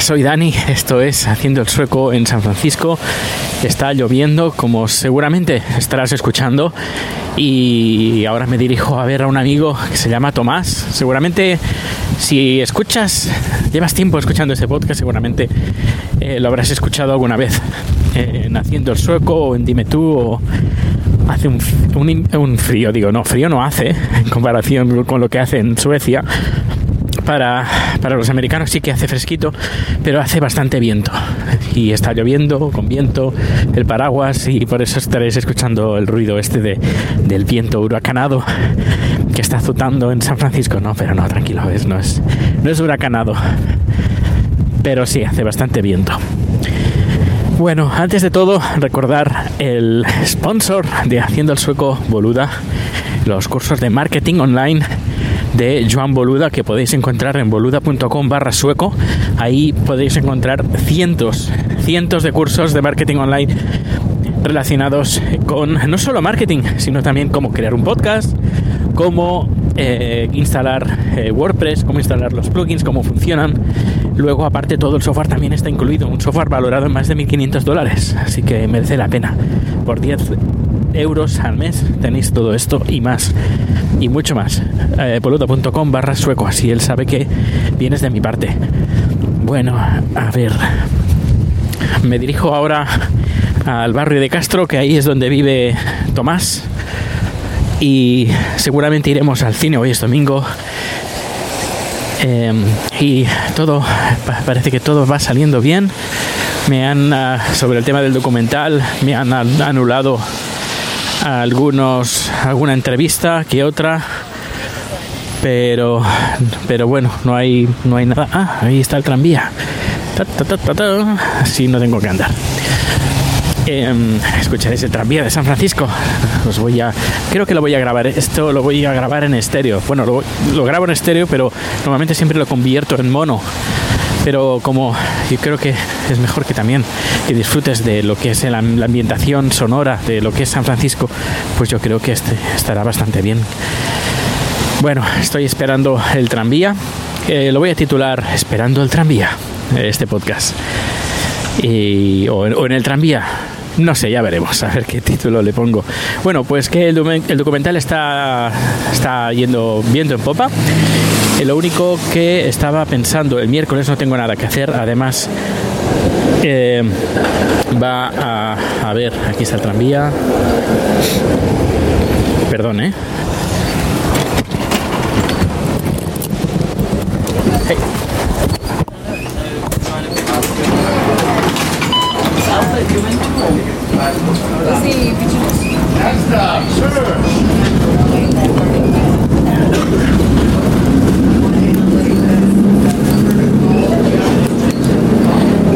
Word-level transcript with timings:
Soy 0.00 0.22
Dani, 0.22 0.52
esto 0.68 1.00
es 1.02 1.26
Haciendo 1.28 1.60
el 1.60 1.68
Sueco 1.68 2.12
en 2.12 2.26
San 2.26 2.42
Francisco. 2.42 2.98
Está 3.62 3.92
lloviendo, 3.92 4.52
como 4.52 4.88
seguramente 4.88 5.62
estarás 5.78 6.12
escuchando, 6.12 6.72
y 7.36 8.24
ahora 8.24 8.46
me 8.46 8.56
dirijo 8.58 8.98
a 8.98 9.04
ver 9.04 9.22
a 9.22 9.26
un 9.26 9.36
amigo 9.36 9.76
que 9.90 9.96
se 9.96 10.08
llama 10.08 10.32
Tomás. 10.32 10.66
Seguramente, 10.68 11.58
si 12.18 12.60
escuchas, 12.60 13.30
llevas 13.72 13.92
tiempo 13.94 14.18
escuchando 14.18 14.54
este 14.54 14.66
podcast, 14.66 14.98
seguramente 14.98 15.48
eh, 16.20 16.40
lo 16.40 16.48
habrás 16.48 16.70
escuchado 16.70 17.12
alguna 17.12 17.36
vez 17.36 17.60
en 18.14 18.56
Haciendo 18.56 18.92
el 18.92 18.98
Sueco 18.98 19.34
o 19.34 19.56
en 19.56 19.64
Dime 19.64 19.84
tú 19.84 20.02
o 20.18 20.40
hace 21.28 21.46
un, 21.46 21.58
un- 21.94 22.28
un 22.36 22.58
frío, 22.58 22.90
digo, 22.90 23.12
no, 23.12 23.22
frío 23.24 23.48
no 23.48 23.62
hace 23.62 23.90
en 23.90 24.28
comparación 24.30 25.04
con 25.04 25.20
lo 25.20 25.28
que 25.28 25.38
hace 25.38 25.58
en 25.58 25.76
Suecia, 25.78 26.24
para, 27.24 27.66
para 28.00 28.16
los 28.16 28.30
americanos 28.30 28.70
sí 28.70 28.80
que 28.80 28.92
hace 28.92 29.08
fresquito, 29.08 29.52
pero 30.02 30.20
hace 30.20 30.40
bastante 30.40 30.80
viento. 30.80 31.12
Y 31.74 31.92
está 31.92 32.12
lloviendo, 32.12 32.70
con 32.70 32.88
viento, 32.88 33.32
el 33.74 33.86
paraguas, 33.86 34.48
y 34.48 34.66
por 34.66 34.82
eso 34.82 34.98
estaréis 34.98 35.36
escuchando 35.36 35.96
el 35.96 36.06
ruido 36.06 36.38
este 36.38 36.60
de, 36.60 36.78
del 37.24 37.44
viento 37.44 37.80
huracanado 37.80 38.44
que 39.34 39.40
está 39.40 39.58
azotando 39.58 40.12
en 40.12 40.22
San 40.22 40.38
Francisco. 40.38 40.80
No, 40.80 40.94
pero 40.94 41.14
no, 41.14 41.26
tranquilo, 41.28 41.68
es, 41.70 41.86
no, 41.86 41.98
es, 41.98 42.20
no 42.62 42.70
es 42.70 42.80
huracanado. 42.80 43.34
Pero 44.82 45.06
sí, 45.06 45.22
hace 45.22 45.44
bastante 45.44 45.82
viento. 45.82 46.12
Bueno, 47.58 47.92
antes 47.94 48.22
de 48.22 48.30
todo, 48.30 48.62
recordar 48.78 49.50
el 49.58 50.06
sponsor 50.24 50.86
de 51.04 51.20
Haciendo 51.20 51.52
el 51.52 51.58
Sueco 51.58 51.98
Boluda, 52.08 52.48
los 53.26 53.48
cursos 53.48 53.80
de 53.80 53.90
marketing 53.90 54.40
online 54.40 54.80
de 55.54 55.86
Joan 55.90 56.14
Boluda 56.14 56.50
que 56.50 56.64
podéis 56.64 56.92
encontrar 56.94 57.36
en 57.36 57.50
boluda.com 57.50 58.28
barra 58.28 58.52
sueco. 58.52 58.92
Ahí 59.38 59.72
podéis 59.72 60.16
encontrar 60.16 60.64
cientos, 60.78 61.50
cientos 61.80 62.22
de 62.22 62.32
cursos 62.32 62.72
de 62.72 62.82
marketing 62.82 63.16
online 63.16 63.54
relacionados 64.42 65.22
con 65.46 65.90
no 65.90 65.98
solo 65.98 66.22
marketing, 66.22 66.62
sino 66.78 67.02
también 67.02 67.28
cómo 67.28 67.52
crear 67.52 67.74
un 67.74 67.84
podcast, 67.84 68.34
cómo 68.94 69.48
eh, 69.76 70.28
instalar 70.32 70.98
eh, 71.16 71.30
WordPress, 71.30 71.84
cómo 71.84 71.98
instalar 71.98 72.32
los 72.32 72.48
plugins, 72.50 72.84
cómo 72.84 73.02
funcionan. 73.02 73.54
Luego, 74.16 74.44
aparte, 74.44 74.76
todo 74.76 74.96
el 74.96 75.02
software 75.02 75.28
también 75.28 75.52
está 75.52 75.70
incluido, 75.70 76.08
un 76.08 76.20
software 76.20 76.48
valorado 76.48 76.86
en 76.86 76.92
más 76.92 77.08
de 77.08 77.16
1.500 77.16 77.62
dólares, 77.62 78.16
así 78.18 78.42
que 78.42 78.66
merece 78.68 78.96
la 78.96 79.08
pena. 79.08 79.34
Por 79.84 80.00
10 80.00 80.32
euros 80.94 81.38
al 81.40 81.56
mes 81.56 81.82
tenéis 82.00 82.32
todo 82.32 82.54
esto 82.54 82.82
y 82.88 83.00
más, 83.00 83.32
y 84.00 84.08
mucho 84.08 84.34
más. 84.34 84.62
Eh, 84.98 85.20
boluda.com 85.22 85.90
barra 85.92 86.14
sueco, 86.14 86.46
así 86.46 86.70
él 86.70 86.80
sabe 86.80 87.06
que 87.06 87.26
vienes 87.78 88.00
de 88.00 88.10
mi 88.10 88.20
parte. 88.20 88.54
Bueno, 89.44 89.76
a 89.78 90.30
ver, 90.32 90.52
me 92.02 92.18
dirijo 92.18 92.54
ahora 92.54 92.86
al 93.66 93.92
barrio 93.92 94.20
de 94.20 94.28
Castro, 94.28 94.66
que 94.66 94.78
ahí 94.78 94.96
es 94.96 95.04
donde 95.04 95.28
vive 95.28 95.76
Tomás. 96.14 96.64
Y 97.80 98.28
seguramente 98.56 99.08
iremos 99.10 99.42
al 99.42 99.54
cine, 99.54 99.78
hoy 99.78 99.90
es 99.90 100.00
domingo. 100.00 100.44
Eh, 102.22 102.52
y 103.00 103.24
todo, 103.56 103.80
pa- 104.26 104.40
parece 104.44 104.70
que 104.70 104.80
todo 104.80 105.06
va 105.06 105.18
saliendo 105.18 105.60
bien. 105.62 105.90
Me 106.68 106.86
han, 106.86 107.10
ah, 107.14 107.40
sobre 107.54 107.78
el 107.78 107.84
tema 107.84 108.02
del 108.02 108.12
documental, 108.12 108.82
me 109.02 109.14
han 109.14 109.32
an- 109.32 109.62
anulado 109.62 110.20
algunos, 111.22 112.30
alguna 112.44 112.72
entrevista 112.72 113.44
que 113.48 113.64
otra. 113.64 114.02
Pero, 115.42 116.02
pero 116.68 116.86
bueno, 116.86 117.10
no 117.24 117.34
hay, 117.34 117.68
no 117.84 117.96
hay 117.96 118.06
nada. 118.06 118.28
Ah, 118.32 118.58
ahí 118.62 118.80
está 118.80 118.96
el 118.96 119.04
tranvía. 119.04 119.50
Así 121.40 121.66
no 121.66 121.78
tengo 121.78 121.98
que 121.98 122.08
andar. 122.08 122.30
Em, 123.66 124.18
escucharéis 124.40 124.82
el 124.82 124.90
tranvía 124.90 125.22
de 125.22 125.30
San 125.30 125.44
Francisco. 125.44 125.86
Os 126.48 126.58
voy 126.58 126.80
a. 126.80 126.92
Creo 127.30 127.46
que 127.46 127.54
lo 127.54 127.60
voy 127.60 127.74
a 127.74 127.78
grabar. 127.78 128.06
Esto 128.06 128.52
lo 128.52 128.62
voy 128.62 128.84
a 128.84 128.92
grabar 128.92 129.24
en 129.24 129.34
estéreo. 129.34 129.80
Bueno, 129.86 130.04
lo, 130.04 130.22
lo 130.54 130.64
grabo 130.64 130.84
en 130.84 130.90
estéreo, 130.90 131.26
pero 131.26 131.52
normalmente 131.84 132.14
siempre 132.14 132.38
lo 132.38 132.46
convierto 132.46 132.96
en 132.98 133.10
mono. 133.10 133.40
Pero 134.24 134.60
como 134.62 134.94
yo 135.30 135.38
creo 135.38 135.56
que 135.56 135.74
es 136.10 136.18
mejor 136.18 136.44
que 136.44 136.54
también 136.54 136.84
que 137.26 137.34
disfrutes 137.34 137.84
de 137.84 138.02
lo 138.02 138.16
que 138.16 138.30
es 138.30 138.44
la, 138.44 138.58
ambientación 138.58 139.50
sonora 139.52 139.98
de 140.06 140.20
lo 140.20 140.32
que 140.32 140.42
es 140.42 140.50
San 140.50 140.64
Francisco, 140.64 141.08
pues 141.56 141.70
yo 141.70 141.78
creo 141.78 142.00
que 142.00 142.12
este 142.12 142.36
estará 142.54 142.84
bastante 142.84 143.22
bien. 143.22 143.40
Bueno, 144.82 145.04
estoy 145.20 145.44
esperando 145.44 146.02
el 146.14 146.28
tranvía. 146.28 146.74
Eh, 147.28 147.50
lo 147.52 147.60
voy 147.60 147.70
a 147.70 147.74
titular 147.74 148.24
Esperando 148.34 148.82
el 148.82 148.90
tranvía, 148.90 149.30
eh, 149.76 149.88
este 149.88 150.06
podcast. 150.06 150.54
Y, 151.62 152.28
o, 152.28 152.46
en 152.46 152.72
el 152.72 152.82
tranvía. 152.82 153.24
No 153.78 153.94
sé, 153.94 154.10
ya 154.10 154.20
veremos, 154.20 154.62
a 154.62 154.68
ver 154.68 154.84
qué 154.84 155.00
título 155.00 155.42
le 155.42 155.52
pongo. 155.52 155.84
Bueno, 156.24 156.44
pues 156.44 156.68
que 156.68 156.88
el, 156.88 156.98
el 157.28 157.38
documental 157.38 157.76
está, 157.76 158.50
está 158.92 159.32
yendo 159.32 159.82
viento 159.92 160.14
en 160.14 160.20
popa. 160.20 160.50
Lo 161.44 161.56
único 161.56 161.98
que 162.12 162.48
estaba 162.48 162.84
pensando, 162.84 163.38
el 163.40 163.48
miércoles 163.48 163.88
no 163.88 163.96
tengo 163.96 164.16
nada 164.16 164.36
que 164.36 164.46
hacer, 164.46 164.70
además 164.70 165.28
eh, 166.42 166.82
va 167.82 168.08
a... 168.08 168.56
A 168.88 168.92
ver, 168.94 169.12
aquí 169.28 169.42
está 169.42 169.56
el 169.56 169.62
tranvía. 169.62 170.10
Perdón, 172.50 172.80
¿eh? 172.80 172.92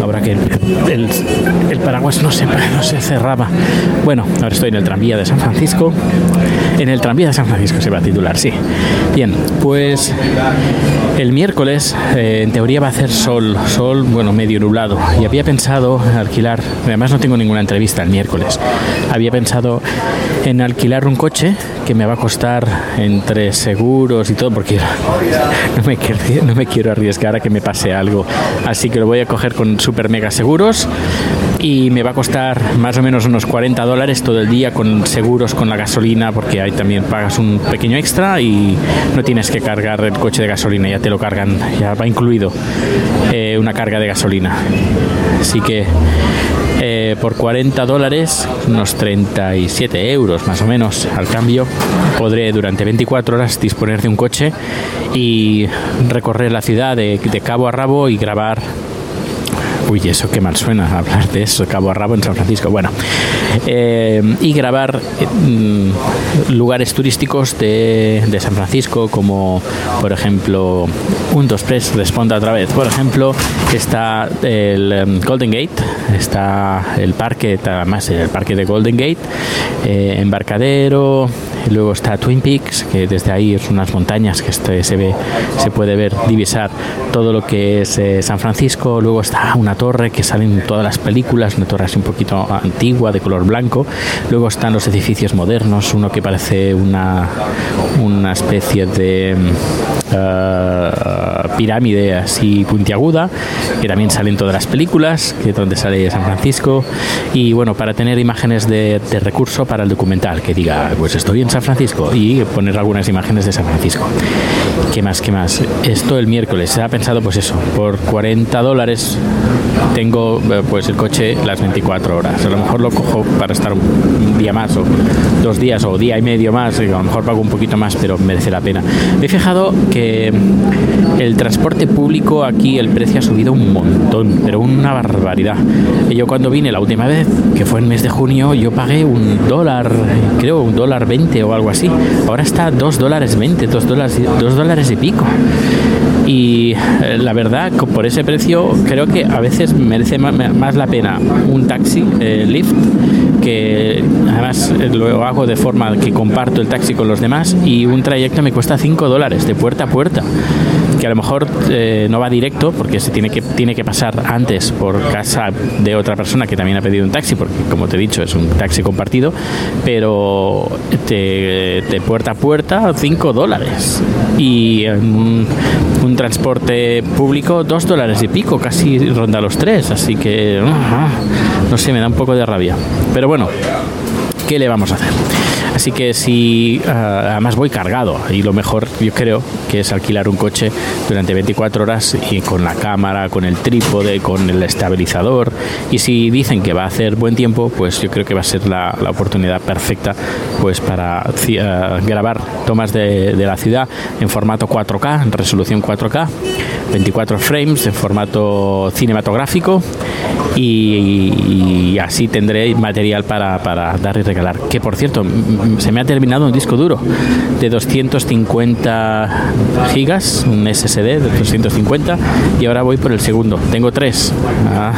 Ahora 0.02 0.20
que 0.20 0.32
el, 0.32 0.38
el- 0.90 1.10
el 1.70 1.78
paraguas 1.81 2.22
no 2.22 2.31
se, 2.31 2.44
no 2.46 2.82
se 2.82 2.96
cerraba. 3.14 3.49
Bueno, 4.05 4.26
ahora 4.43 4.49
estoy 4.49 4.70
en 4.70 4.75
el 4.75 4.82
tranvía 4.82 5.16
de 5.16 5.25
San 5.25 5.38
Francisco. 5.38 5.93
En 6.81 6.88
el 6.88 7.00
tranvía 7.00 7.28
de 7.28 7.32
San 7.32 7.46
Francisco 7.46 7.81
se 7.81 7.88
va 7.88 7.99
a 7.99 8.00
titular, 8.00 8.37
sí. 8.37 8.52
Bien, 9.14 9.32
pues 9.62 10.12
el 11.16 11.32
miércoles 11.32 11.94
eh, 12.16 12.40
en 12.43 12.50
teoría 12.50 12.81
va 12.81 12.88
a 12.88 12.90
hacer 12.90 13.11
sol, 13.11 13.56
sol, 13.69 14.02
bueno, 14.02 14.32
medio 14.32 14.58
nublado. 14.58 14.99
Y 15.20 15.25
había 15.25 15.44
pensado 15.44 16.00
alquilar, 16.19 16.61
además 16.84 17.12
no 17.12 17.20
tengo 17.20 17.37
ninguna 17.37 17.61
entrevista 17.61 18.02
el 18.02 18.11
miércoles, 18.11 18.58
había 19.12 19.31
pensado 19.31 19.81
en 20.44 20.60
alquilar 20.60 21.06
un 21.06 21.14
coche 21.14 21.55
que 21.87 21.94
me 21.94 22.06
va 22.06 22.14
a 22.14 22.17
costar 22.17 22.67
entre 22.99 23.52
seguros 23.52 24.28
y 24.31 24.34
todo, 24.34 24.50
porque 24.50 24.78
no 25.76 25.84
me, 25.84 25.96
no 26.43 26.55
me 26.56 26.67
quiero 26.67 26.90
arriesgar 26.90 27.37
a 27.37 27.40
que 27.40 27.49
me 27.49 27.60
pase 27.60 27.94
algo. 27.94 28.26
Así 28.67 28.90
que 28.90 28.99
lo 28.99 29.06
voy 29.06 29.20
a 29.20 29.26
coger 29.26 29.55
con 29.55 29.78
super 29.78 30.08
mega 30.08 30.32
seguros 30.32 30.88
y 31.64 31.88
me 31.88 32.02
va 32.02 32.11
a 32.11 32.14
costar 32.14 32.76
más 32.76 32.99
o 32.99 33.02
menos 33.02 33.25
unos 33.25 33.46
40 33.46 33.87
dólares 33.87 34.22
todo 34.22 34.38
el 34.38 34.50
día 34.50 34.75
con 34.75 35.06
seguros, 35.06 35.55
con 35.55 35.70
la 35.70 35.78
gasolina, 35.78 36.31
porque 36.31 36.61
ahí 36.61 36.72
también 36.72 37.05
pagas 37.05 37.38
un 37.38 37.58
pequeño 37.58 37.96
extra 37.96 38.38
y 38.38 38.76
no 39.16 39.25
tienes 39.25 39.50
que 39.50 39.62
cargar 39.62 40.05
el 40.05 40.12
coche 40.12 40.43
de 40.43 40.49
gasolina, 40.49 40.90
ya 40.90 40.99
te 40.99 41.08
lo 41.08 41.19
cargan, 41.19 41.58
ya 41.81 41.94
va 41.94 42.06
incluido 42.06 42.52
eh, 43.32 43.56
una 43.58 43.72
carga 43.72 43.99
de 43.99 44.08
gasolina. 44.08 44.58
Así 45.40 45.62
que 45.62 45.87
eh, 46.82 47.16
por 47.19 47.34
40 47.34 47.87
dólares, 47.87 48.46
unos 48.69 48.96
37 48.96 50.12
euros 50.12 50.46
más 50.46 50.60
o 50.60 50.67
menos 50.67 51.08
al 51.17 51.26
cambio, 51.28 51.67
podré 52.19 52.52
durante 52.52 52.84
24 52.84 53.37
horas 53.37 53.58
disponer 53.58 54.02
de 54.02 54.08
un 54.08 54.17
coche 54.17 54.52
y 55.14 55.67
recorrer 56.10 56.52
la 56.52 56.60
ciudad 56.60 56.94
de, 56.94 57.19
de 57.19 57.40
cabo 57.40 57.69
a 57.69 57.70
rabo 57.70 58.10
y 58.10 58.19
grabar 58.19 58.60
Uy, 59.88 60.00
eso 60.08 60.31
qué 60.31 60.40
mal 60.40 60.56
suena 60.56 60.98
hablar 60.98 61.28
de 61.28 61.42
eso, 61.42 61.66
cabo 61.66 61.90
a 61.90 61.94
rabo 61.94 62.14
en 62.14 62.22
San 62.22 62.34
Francisco. 62.34 62.70
Bueno, 62.70 62.90
eh, 63.66 64.22
y 64.40 64.52
grabar 64.52 65.00
mm, 65.00 66.52
lugares 66.52 66.94
turísticos 66.94 67.58
de, 67.58 68.24
de 68.26 68.40
San 68.40 68.54
Francisco, 68.54 69.08
como 69.08 69.62
por 70.00 70.12
ejemplo, 70.12 70.86
un 71.32 71.48
dos 71.48 71.62
press 71.62 71.94
responda 71.94 72.36
otra 72.36 72.52
vez. 72.52 72.70
Por 72.72 72.86
ejemplo, 72.86 73.34
está 73.72 74.28
el 74.42 74.92
em, 74.92 75.20
Golden 75.20 75.50
Gate, 75.50 75.82
está 76.16 76.94
el 76.98 77.14
parque, 77.14 77.58
además 77.64 78.08
el 78.10 78.28
parque 78.28 78.54
de 78.56 78.64
Golden 78.64 78.96
Gate, 78.96 79.18
eh, 79.84 80.16
embarcadero, 80.18 81.28
luego 81.70 81.92
está 81.92 82.16
Twin 82.18 82.40
Peaks, 82.40 82.84
que 82.84 83.06
desde 83.06 83.32
ahí 83.32 83.54
es 83.54 83.68
unas 83.70 83.92
montañas 83.92 84.42
que 84.42 84.50
este- 84.50 84.84
se 84.84 84.96
ve, 84.96 85.14
se 85.58 85.70
puede 85.70 85.96
ver, 85.96 86.12
divisar 86.28 86.70
todo 87.12 87.32
lo 87.32 87.44
que 87.46 87.82
es 87.82 87.98
eh, 87.98 88.22
San 88.22 88.38
Francisco. 88.38 89.00
Luego 89.00 89.20
está 89.20 89.52
una 89.56 89.74
torre 89.74 90.10
que 90.10 90.22
sale 90.22 90.44
en 90.44 90.62
todas 90.66 90.84
las 90.84 90.98
películas, 90.98 91.56
una 91.56 91.66
torre 91.66 91.84
así 91.86 91.96
un 91.96 92.02
poquito 92.02 92.46
antigua, 92.50 93.12
de 93.12 93.20
color 93.20 93.44
blanco. 93.46 93.87
Luego 94.31 94.49
están 94.49 94.73
los 94.73 94.87
edificios 94.88 95.35
modernos, 95.35 95.94
uno 95.94 96.11
que 96.11 96.23
parece 96.23 96.75
una, 96.75 97.29
una 98.02 98.32
especie 98.32 98.87
de 98.87 99.37
ah, 100.12 101.49
pirámide 101.56 102.14
así 102.14 102.64
puntiaguda, 102.64 103.31
que 103.81 103.88
también 103.88 104.11
sale 104.11 104.31
en 104.31 104.37
todas 104.37 104.55
las 104.55 104.67
películas, 104.67 105.35
que 105.43 105.50
es 105.50 105.56
donde 105.56 105.76
sale 105.76 106.11
San 106.11 106.25
Francisco. 106.25 106.85
Y 107.32 107.52
bueno, 107.52 107.75
para 107.75 107.94
tener 107.94 108.19
imágenes 108.19 108.69
de, 108.69 109.00
de 109.11 109.20
recurso 109.20 109.64
para 109.64 109.85
el 109.85 109.88
documental, 109.88 110.43
que 110.43 110.55
diga, 110.55 110.91
pues 110.99 111.14
estoy 111.14 111.43
en 111.43 111.50
San 111.50 111.62
Francisco, 111.62 112.11
y 112.14 112.43
poner 112.44 112.79
algunas 112.79 113.08
imágenes 113.08 113.46
de 113.46 113.52
San 113.52 113.64
Francisco. 113.64 114.06
¿Qué 114.93 115.02
más? 115.02 115.20
¿Qué 115.20 115.32
más? 115.32 115.62
Esto 115.82 116.19
el 116.19 116.26
miércoles. 116.26 116.70
Se 116.70 116.82
ha 116.82 116.88
pensado, 116.88 117.20
pues 117.20 117.37
eso, 117.37 117.55
por 117.76 117.99
40 117.99 118.62
dólares 118.62 119.19
tengo 120.04 120.38
eh, 120.50 120.62
pues 120.68 120.86
el 120.90 120.96
coche 120.96 121.34
las 121.46 121.62
24 121.62 122.18
horas. 122.18 122.44
A 122.44 122.50
lo 122.50 122.58
mejor 122.58 122.80
lo 122.80 122.90
cojo 122.90 123.22
para 123.38 123.54
estar 123.54 123.72
un 123.72 124.36
día 124.36 124.52
más 124.52 124.76
o 124.76 124.84
dos 125.42 125.58
días 125.58 125.82
o 125.84 125.96
día 125.96 126.18
y 126.18 126.22
medio 126.22 126.52
más. 126.52 126.78
y 126.78 126.84
a 126.84 126.88
lo 126.88 127.04
mejor 127.04 127.24
pago 127.24 127.40
un 127.40 127.48
poquito 127.48 127.78
más, 127.78 127.96
pero 127.96 128.18
merece 128.18 128.50
la 128.50 128.60
pena. 128.60 128.82
Me 129.18 129.24
he 129.24 129.28
fijado 129.30 129.72
que 129.90 130.30
el 131.18 131.36
transporte 131.36 131.86
público 131.86 132.44
aquí 132.44 132.78
el 132.78 132.90
precio 132.90 133.20
ha 133.20 133.22
subido 133.22 133.54
un 133.54 133.72
montón, 133.72 134.42
pero 134.44 134.60
una 134.60 134.92
barbaridad. 134.92 135.56
Yo 136.10 136.26
cuando 136.26 136.50
vine 136.50 136.70
la 136.70 136.80
última 136.80 137.06
vez, 137.06 137.26
que 137.54 137.64
fue 137.64 137.80
en 137.80 137.88
mes 137.88 138.02
de 138.02 138.10
junio, 138.10 138.52
yo 138.52 138.72
pagué 138.72 139.06
un 139.06 139.48
dólar, 139.48 139.90
creo 140.38 140.60
un 140.60 140.76
dólar 140.76 141.06
20 141.06 141.42
o 141.44 141.54
algo 141.54 141.70
así. 141.70 141.90
Ahora 142.28 142.42
está 142.42 142.70
dos 142.70 142.98
dólares 142.98 143.36
20, 143.36 143.66
dos 143.68 143.88
dólares, 143.88 144.20
dos 144.38 144.54
dólares 144.54 144.90
y 144.90 144.96
pico. 144.96 145.24
Y 146.26 146.72
eh, 146.72 147.18
la 147.18 147.32
verdad, 147.32 147.72
por 147.72 148.06
ese 148.06 148.24
precio, 148.24 148.70
creo 148.86 149.06
que 149.06 149.24
a 149.24 149.40
veces 149.40 149.74
merece 149.74 150.18
más 150.18 150.74
la 150.74 150.86
pena 150.86 151.18
un 151.18 151.66
taxi, 151.66 152.04
eh, 152.20 152.44
Lyft, 152.46 152.72
que 153.42 154.02
además 154.30 154.72
eh, 154.80 154.88
lo 154.92 155.24
hago 155.24 155.46
de 155.46 155.56
forma 155.56 155.96
que 155.96 156.12
comparto 156.12 156.60
el 156.60 156.68
taxi 156.68 156.94
con 156.94 157.08
los 157.08 157.20
demás 157.20 157.56
y 157.64 157.86
un 157.86 158.02
trayecto 158.02 158.42
me 158.42 158.52
cuesta 158.52 158.78
5 158.78 159.08
dólares 159.08 159.46
de 159.46 159.54
puerta 159.54 159.84
a 159.84 159.86
puerta. 159.86 160.22
Que 161.04 161.08
a 161.08 161.10
lo 161.10 161.16
mejor 161.16 161.46
eh, 161.68 162.06
no 162.08 162.18
va 162.18 162.30
directo 162.30 162.72
porque 162.72 162.98
se 162.98 163.10
tiene 163.10 163.28
que, 163.28 163.42
tiene 163.42 163.74
que 163.74 163.84
pasar 163.84 164.24
antes 164.24 164.72
por 164.72 164.98
casa 165.12 165.50
de 165.80 165.94
otra 165.94 166.16
persona 166.16 166.46
que 166.46 166.56
también 166.56 166.78
ha 166.78 166.80
pedido 166.80 167.04
un 167.04 167.10
taxi, 167.10 167.34
porque 167.34 167.52
como 167.68 167.86
te 167.88 167.96
he 167.96 167.98
dicho 167.98 168.22
es 168.22 168.34
un 168.34 168.48
taxi 168.48 168.82
compartido, 168.82 169.30
pero 169.84 170.66
de, 171.06 172.00
puerta 172.06 172.30
a 172.30 172.34
puerta 172.34 172.94
5 172.94 173.34
dólares. 173.34 174.02
Y 174.38 174.86
un, 174.86 175.46
transporte 176.16 177.02
público 177.02 177.64
2 177.64 177.86
dólares 177.86 178.22
y 178.22 178.28
pico, 178.28 178.58
casi 178.58 178.98
ronda 179.10 179.42
los 179.42 179.58
3, 179.58 179.90
así 179.90 180.16
que 180.16 180.58
ah, 180.64 181.08
no 181.70 181.76
sé, 181.76 181.92
me 181.92 182.00
da 182.00 182.06
un 182.06 182.14
poco 182.14 182.34
de 182.34 182.46
rabia. 182.46 182.74
Pero 183.12 183.28
bueno, 183.28 183.50
¿qué 184.48 184.58
le 184.58 184.68
vamos 184.68 184.90
a 184.90 184.94
hacer? 184.94 185.63
Así 185.74 185.92
que 185.92 186.14
si 186.14 186.80
ah, 186.86 187.32
además 187.32 187.56
voy 187.56 187.68
cargado 187.68 188.18
y 188.30 188.42
lo 188.42 188.52
mejor 188.52 188.88
yo 189.00 189.12
creo 189.12 189.42
que 189.70 189.80
es 189.80 189.92
alquilar 189.92 190.28
un 190.28 190.36
coche 190.36 190.70
durante 191.08 191.34
24 191.34 191.82
horas 191.82 192.16
y 192.30 192.40
con 192.40 192.64
la 192.64 192.74
cámara, 192.74 193.28
con 193.28 193.44
el 193.44 193.56
trípode, 193.56 194.20
con 194.20 194.48
el 194.48 194.62
estabilizador. 194.62 195.52
Y 195.90 195.98
si 195.98 196.30
dicen 196.30 196.62
que 196.62 196.72
va 196.72 196.84
a 196.84 196.86
hacer 196.86 197.16
buen 197.16 197.34
tiempo, 197.34 197.70
pues 197.70 198.00
yo 198.00 198.10
creo 198.10 198.24
que 198.24 198.34
va 198.34 198.40
a 198.40 198.44
ser 198.44 198.66
la, 198.68 198.96
la 199.00 199.10
oportunidad 199.10 199.60
perfecta 199.60 200.14
pues 200.60 200.80
para 200.80 201.18
ah, 201.20 202.00
grabar 202.04 202.40
tomas 202.66 202.92
de, 202.92 203.34
de 203.34 203.46
la 203.46 203.56
ciudad 203.56 203.88
en 204.20 204.28
formato 204.28 204.68
4K, 204.68 205.22
en 205.22 205.32
resolución 205.32 205.82
4K, 205.82 206.28
24 206.92 207.38
frames 207.38 207.86
en 207.86 207.92
formato 207.92 208.90
cinematográfico 208.94 209.82
y, 210.56 211.98
así 211.98 212.28
tendré 212.28 212.75
material 212.75 213.25
para, 213.25 213.62
para 213.62 213.96
dar 213.96 214.16
y 214.19 214.22
regalar. 214.22 214.58
Que 214.69 214.81
por 214.81 214.96
cierto, 214.96 215.25
se 215.78 215.90
me 215.92 216.00
ha 216.00 216.04
terminado 216.04 216.46
un 216.46 216.52
disco 216.52 216.76
duro 216.76 216.98
de 217.60 217.70
250 217.70 219.44
gigas, 219.92 220.44
un 220.46 220.66
SSD 220.72 221.20
de 221.20 221.38
250 221.38 222.19
y 222.60 222.67
ahora 222.67 222.82
voy 222.82 222.96
por 222.96 223.12
el 223.12 223.20
segundo. 223.20 223.58
Tengo 223.70 223.91
tres. 223.93 224.32
Ah, 224.69 224.93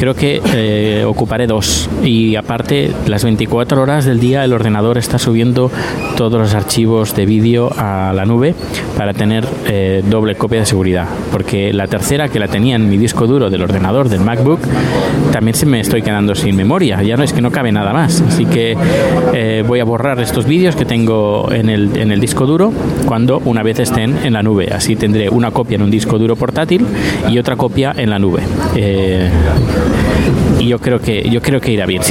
creo 0.00 0.14
que 0.14 0.40
eh, 0.54 1.04
ocuparé 1.04 1.46
dos. 1.46 1.90
Y 2.02 2.34
aparte 2.34 2.90
las 3.06 3.22
24 3.22 3.82
horas 3.82 4.06
del 4.06 4.18
día 4.18 4.42
el 4.46 4.54
ordenador 4.54 4.96
está 4.96 5.18
subiendo 5.18 5.70
todos 6.16 6.40
los 6.40 6.54
archivos 6.54 7.14
de 7.14 7.26
vídeo 7.26 7.70
a 7.76 8.14
la 8.14 8.24
nube 8.24 8.54
para 8.96 9.12
tener 9.12 9.46
eh, 9.66 10.02
doble 10.08 10.36
copia 10.36 10.60
de 10.60 10.66
seguridad. 10.66 11.06
Porque 11.30 11.74
la 11.74 11.86
tercera 11.86 12.28
que 12.28 12.38
la 12.38 12.48
tenía 12.48 12.76
en 12.76 12.88
mi 12.88 12.96
disco 12.96 13.26
duro 13.26 13.50
del 13.50 13.60
ordenador 13.60 14.08
del 14.08 14.20
MacBook 14.20 14.60
también 15.32 15.54
se 15.54 15.66
me 15.66 15.80
estoy 15.80 16.00
quedando 16.00 16.34
sin 16.34 16.56
memoria. 16.56 17.02
Ya 17.02 17.18
no 17.18 17.22
es 17.22 17.34
que 17.34 17.42
no 17.42 17.50
cabe 17.50 17.70
nada 17.70 17.92
más. 17.92 18.22
Así 18.22 18.46
que 18.46 18.78
eh, 19.34 19.62
voy 19.66 19.80
a 19.80 19.84
borrar 19.84 20.18
estos 20.20 20.46
vídeos 20.46 20.76
que 20.76 20.86
tengo 20.86 21.52
en 21.52 21.68
el, 21.68 21.94
en 21.98 22.10
el 22.10 22.20
disco 22.20 22.46
duro 22.46 22.72
cuando 23.04 23.42
una 23.44 23.62
vez 23.62 23.80
estén 23.80 24.16
en 24.24 24.32
la 24.32 24.42
nube. 24.42 24.72
Así 24.72 24.96
tendré 24.96 25.28
una 25.28 25.50
copia 25.50 25.74
en 25.74 25.82
un 25.82 25.90
disco 25.90 26.18
duro 26.18 26.36
portátil 26.36 26.86
y 27.28 27.38
otra 27.38 27.56
copia 27.56 27.92
en 27.94 28.08
la 28.08 28.18
nube. 28.18 28.40
Eh, 28.74 29.28
y 30.58 30.68
yo 30.68 30.78
creo 30.78 31.00
que 31.00 31.28
yo 31.30 31.40
creo 31.40 31.60
que 31.60 31.72
irá 31.72 31.86
bien 31.86 32.02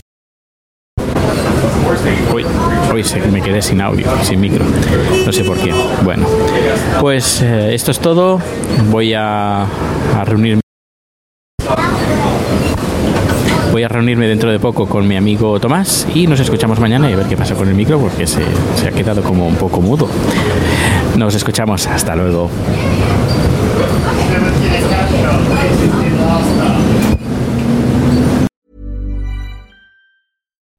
Uy, 2.34 2.46
uy, 2.94 3.04
me 3.32 3.42
quedé 3.42 3.62
sin 3.62 3.82
audio, 3.82 4.08
sin 4.24 4.40
micro. 4.40 4.64
No 5.26 5.32
sé 5.32 5.44
por 5.44 5.58
qué. 5.58 5.74
Bueno, 6.04 6.28
pues 7.00 7.42
eh, 7.42 7.74
esto 7.74 7.92
es 7.92 8.00
todo. 8.00 8.40
Voy 8.90 9.14
a, 9.14 9.64
a 9.64 10.26
reunirme. 10.26 10.62
Voy 13.72 13.84
a 13.84 13.88
reunirme 13.88 14.28
dentro 14.28 14.52
de 14.52 14.60
poco 14.60 14.88
con 14.88 15.08
mi 15.08 15.16
amigo 15.16 15.60
Tomás 15.60 16.08
y 16.14 16.28
nos 16.28 16.40
escuchamos 16.40 16.80
mañana 16.80 17.10
y 17.10 17.14
a 17.14 17.18
ver 17.18 17.28
qué 17.28 17.38
pasa 17.38 17.56
con 17.56 17.68
el 17.68 17.76
micro 17.76 18.00
porque 18.00 18.26
se, 18.26 18.42
se 18.76 18.88
ha 18.88 18.92
quedado 18.92 19.22
como 19.22 19.48
un 19.48 19.56
poco 19.56 19.82
mudo. 19.82 20.08
Nos 21.18 21.36
escuchamos. 21.36 21.88
Hasta 21.88 22.16
luego. 22.16 22.50